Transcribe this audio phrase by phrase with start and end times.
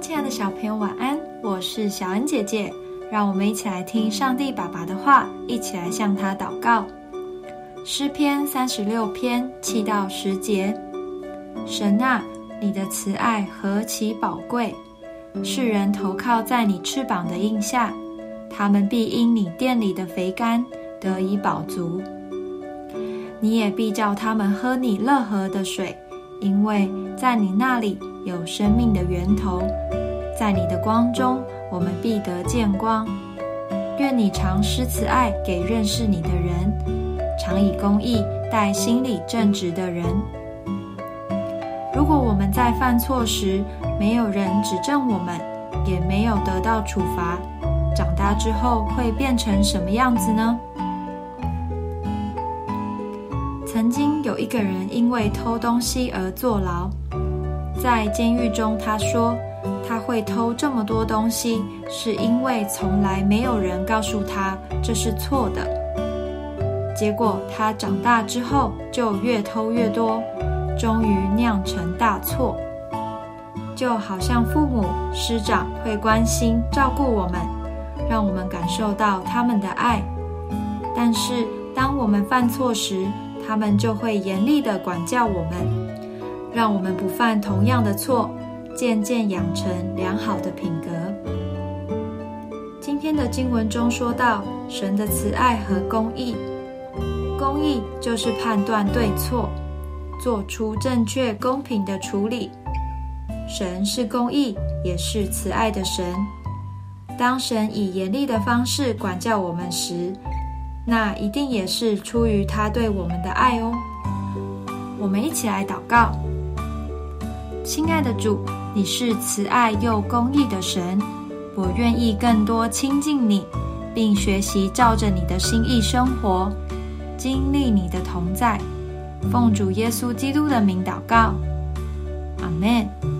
[0.00, 1.18] 亲爱的小朋友，晚安！
[1.42, 2.72] 我是小恩姐姐，
[3.10, 6.86] 让我们一起来听上帝爸爸的话，一起来向他祷告。
[7.84, 10.72] 诗篇三十六篇七到十节：
[11.66, 12.22] 神啊，
[12.60, 14.72] 你的慈爱何其宝贵！
[15.42, 17.92] 世人投靠在你翅膀的印下，
[18.48, 20.64] 他们必因你殿里的肥甘
[21.00, 22.00] 得以饱足。
[23.40, 25.96] 你也必叫他们喝你乐河的水，
[26.40, 27.98] 因为在你那里。
[28.24, 29.62] 有生命的源头，
[30.38, 31.40] 在你的光中，
[31.72, 33.08] 我们必得见光。
[33.98, 36.70] 愿你常施慈爱给认识你的人，
[37.40, 40.04] 常以公义待心里正直的人。
[41.94, 43.64] 如果我们在犯错时
[43.98, 45.40] 没有人指正我们，
[45.86, 47.38] 也没有得到处罚，
[47.96, 50.58] 长大之后会变成什么样子呢？
[53.70, 56.88] 曾经有一个人因为偷东西而坐牢。
[57.78, 59.36] 在监狱中，他说
[59.86, 65.68] 他会偷这么多东西，是因为从来没有人告诉他这是错的。
[66.96, 70.22] 结果他长大之后就越偷越多，
[70.78, 72.56] 终于酿成大错。
[73.76, 77.38] 就好像父母师长会关心照顾我们，
[78.08, 80.02] 让我们感受到他们的爱。
[80.96, 81.46] 但是
[81.76, 83.06] 当我们犯错时，
[83.48, 85.52] 他们就会严厉的管教我们。
[86.52, 88.30] 让我们不犯同样的错，
[88.76, 90.90] 渐渐养成良好的品格。
[92.78, 96.36] 今天的经文中说到神的慈爱和公义，
[97.38, 99.48] 公义就是判断对错，
[100.22, 102.50] 做出正确公平的处理。
[103.48, 106.04] 神是公义，也是慈爱的神。
[107.18, 110.12] 当神以严厉的方式管教我们时，
[110.90, 113.74] 那一定也是出于他对我们的爱哦。
[114.98, 116.12] 我们一起来祷告。
[117.62, 118.40] 亲爱的主，
[118.74, 120.98] 你是慈爱又公义的神，
[121.54, 123.44] 我愿意更多亲近你，
[123.94, 126.50] 并学习照着你的心意生活，
[127.18, 128.58] 经历你的同在。
[129.30, 131.34] 奉主耶稣基督的名祷告，
[132.40, 133.17] 阿门。